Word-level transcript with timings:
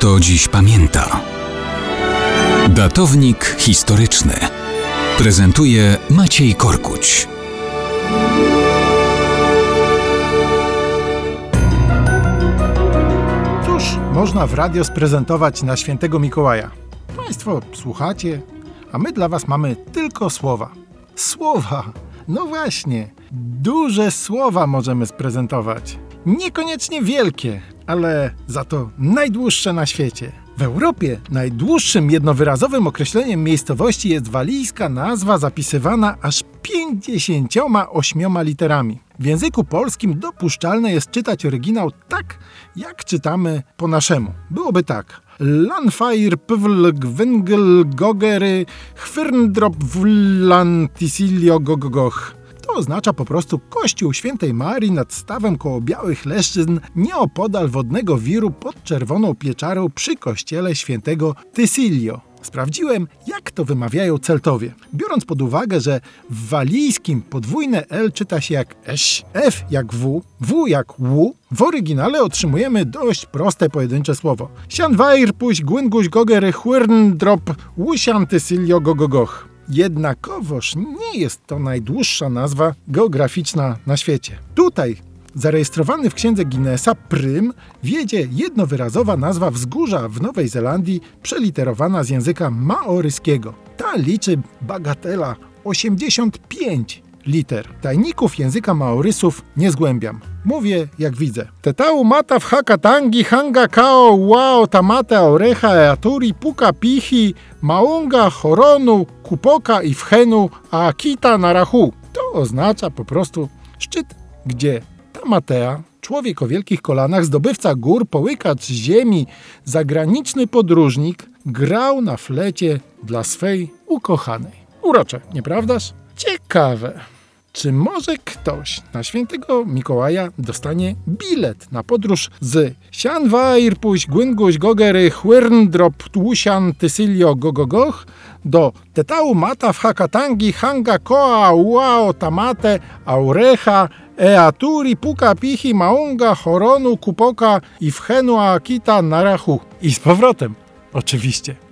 kto 0.00 0.20
dziś 0.20 0.48
pamięta. 0.48 1.20
Datownik 2.68 3.56
historyczny 3.58 4.34
prezentuje 5.18 5.96
Maciej 6.10 6.54
Korkuć. 6.54 7.28
Cóż 13.66 13.82
można 14.12 14.46
w 14.46 14.54
radio 14.54 14.84
sprezentować 14.84 15.62
na 15.62 15.76
świętego 15.76 16.18
Mikołaja? 16.18 16.70
Państwo 17.16 17.60
słuchacie, 17.72 18.40
a 18.92 18.98
my 18.98 19.12
dla 19.12 19.28
Was 19.28 19.48
mamy 19.48 19.76
tylko 19.76 20.30
słowa. 20.30 20.70
Słowa! 21.16 21.92
No 22.28 22.46
właśnie, 22.46 23.10
duże 23.60 24.10
słowa 24.10 24.66
możemy 24.66 25.06
sprezentować. 25.06 25.98
Niekoniecznie 26.26 27.02
wielkie, 27.02 27.60
ale 27.90 28.30
za 28.46 28.64
to 28.64 28.90
najdłuższe 28.98 29.72
na 29.72 29.86
świecie. 29.86 30.32
W 30.58 30.62
Europie 30.62 31.20
najdłuższym 31.30 32.10
jednowyrazowym 32.10 32.86
określeniem 32.86 33.44
miejscowości 33.44 34.08
jest 34.08 34.28
walijska 34.28 34.88
nazwa 34.88 35.38
zapisywana 35.38 36.16
aż 36.22 36.42
58 36.62 38.22
literami. 38.42 38.98
W 39.18 39.24
języku 39.24 39.64
polskim 39.64 40.18
dopuszczalne 40.18 40.92
jest 40.92 41.10
czytać 41.10 41.46
oryginał 41.46 41.90
tak, 42.08 42.38
jak 42.76 43.04
czytamy 43.04 43.62
po 43.76 43.88
naszemu. 43.88 44.32
Byłoby 44.50 44.82
tak. 44.82 45.20
Lanfair 45.40 46.38
pwl 46.38 46.92
gwengel 46.92 47.84
gogery 47.86 48.66
chwyrndrop 48.94 49.76
wlan 49.76 50.88
tisilio 50.98 51.60
gogogoch. 51.60 52.39
To 52.66 52.74
oznacza 52.74 53.12
po 53.12 53.24
prostu 53.24 53.58
kościół 53.58 54.12
świętej 54.12 54.54
Marii 54.54 54.90
nad 54.90 55.12
stawem 55.12 55.58
koło 55.58 55.80
białych 55.80 56.26
leszczyzn 56.26 56.80
nieopodal 56.96 57.68
wodnego 57.68 58.18
wiru 58.18 58.50
pod 58.50 58.84
czerwoną 58.84 59.34
pieczarą 59.34 59.90
przy 59.90 60.16
kościele 60.16 60.74
świętego 60.74 61.34
Tysilio. 61.52 62.20
Sprawdziłem, 62.42 63.08
jak 63.26 63.50
to 63.50 63.64
wymawiają 63.64 64.18
Celtowie. 64.18 64.74
Biorąc 64.94 65.24
pod 65.24 65.42
uwagę, 65.42 65.80
że 65.80 66.00
w 66.30 66.48
walijskim 66.48 67.22
podwójne 67.22 67.84
L 67.88 68.12
czyta 68.12 68.40
się 68.40 68.54
jak 68.54 68.76
eś, 68.86 69.24
F 69.32 69.64
jak 69.70 69.94
W, 69.94 70.22
W 70.40 70.68
jak 70.68 70.86
ł, 70.98 71.34
w 71.50 71.62
oryginale 71.62 72.22
otrzymujemy 72.22 72.84
dość 72.84 73.26
proste 73.26 73.68
pojedyncze 73.70 74.14
słowo. 74.14 74.48
Sianwair 74.68 75.34
puś 75.34 75.60
gwynguś 75.60 76.08
gogery 76.08 76.52
chwyrn 76.52 77.16
drop 77.16 77.54
łusian 77.78 78.26
tysilio 78.26 78.80
gogogoch. 78.80 79.49
Jednakowoż 79.68 80.76
nie 80.76 81.20
jest 81.20 81.46
to 81.46 81.58
najdłuższa 81.58 82.28
nazwa 82.28 82.74
geograficzna 82.88 83.76
na 83.86 83.96
świecie. 83.96 84.38
Tutaj 84.54 84.96
Zarejestrowany 85.34 86.10
w 86.10 86.14
księdze 86.14 86.44
Guinnessa 86.44 86.94
prym 86.94 87.52
wiedzie 87.84 88.28
jednowyrazowa 88.32 89.16
nazwa 89.16 89.50
wzgórza 89.50 90.08
w 90.08 90.22
Nowej 90.22 90.48
Zelandii 90.48 91.00
przeliterowana 91.22 92.04
z 92.04 92.08
języka 92.08 92.50
maoryskiego. 92.50 93.54
Ta 93.76 93.96
liczy 93.96 94.38
bagatela 94.62 95.36
85 95.64 97.02
liter. 97.30 97.68
Tajników 97.80 98.38
języka 98.38 98.74
maorysów 98.74 99.42
nie 99.56 99.70
zgłębiam. 99.70 100.20
Mówię 100.44 100.88
jak 100.98 101.16
widzę. 101.16 101.48
Tetau 101.62 102.04
mata 102.04 102.38
w 102.38 102.44
hakatangi 102.44 103.24
hanga 103.24 103.68
kao 103.68 104.18
wao 104.18 104.66
tamate 104.66 105.20
orecha 105.20 105.74
eaturi 105.74 106.34
puka 106.34 106.72
pichi 106.72 107.34
maunga 107.62 108.30
horonu 108.30 109.06
kupoka 109.22 109.82
i 109.82 109.94
whenu 109.94 110.50
a 110.70 110.86
akita 110.86 111.38
narahu. 111.38 111.92
To 112.12 112.32
oznacza 112.32 112.90
po 112.90 113.04
prostu 113.04 113.48
szczyt, 113.78 114.06
gdzie 114.46 114.80
Tamatea, 115.12 115.82
człowiek 116.00 116.42
o 116.42 116.46
wielkich 116.46 116.82
kolanach, 116.82 117.24
zdobywca 117.24 117.74
gór, 117.74 118.06
połykacz 118.06 118.66
ziemi, 118.66 119.26
zagraniczny 119.64 120.46
podróżnik, 120.46 121.26
grał 121.46 122.00
na 122.00 122.16
flecie 122.16 122.80
dla 123.02 123.24
swej 123.24 123.70
ukochanej. 123.86 124.52
Urocze, 124.82 125.20
nieprawdaż? 125.34 125.92
Ciekawe. 126.16 127.00
Czy 127.52 127.72
może 127.72 128.16
ktoś 128.24 128.80
na 128.94 129.02
świętego 129.02 129.64
Mikołaja 129.64 130.28
dostanie 130.38 130.94
bilet 131.08 131.72
na 131.72 131.82
podróż 131.82 132.30
z 132.40 132.74
Sianwair 132.90 133.76
puś 133.76 134.06
Gwynguś 134.06 134.58
Gogery 134.58 135.10
Chwyrndrop 135.10 136.08
Tłusian 136.08 136.74
Tysilio 136.74 137.34
Gogogoch 137.34 138.06
do 138.44 138.72
Tetau 138.94 139.34
Mata 139.34 139.72
w 139.72 139.78
Hakatangi 139.78 140.52
Hanga 140.52 140.98
Koa 140.98 141.52
Uao 141.52 142.12
Tamate 142.14 142.78
Aurecha 143.04 143.88
Eaturi 144.18 144.96
Puka 144.96 145.34
Pichi 145.34 145.74
Maunga 145.74 146.34
Horonu 146.34 146.96
Kupoka 146.96 147.60
i 147.80 147.90
Whenu 147.90 148.38
Akita 148.38 149.02
Narahu. 149.02 149.60
I 149.82 149.94
z 149.94 149.98
powrotem, 149.98 150.54
oczywiście. 150.92 151.69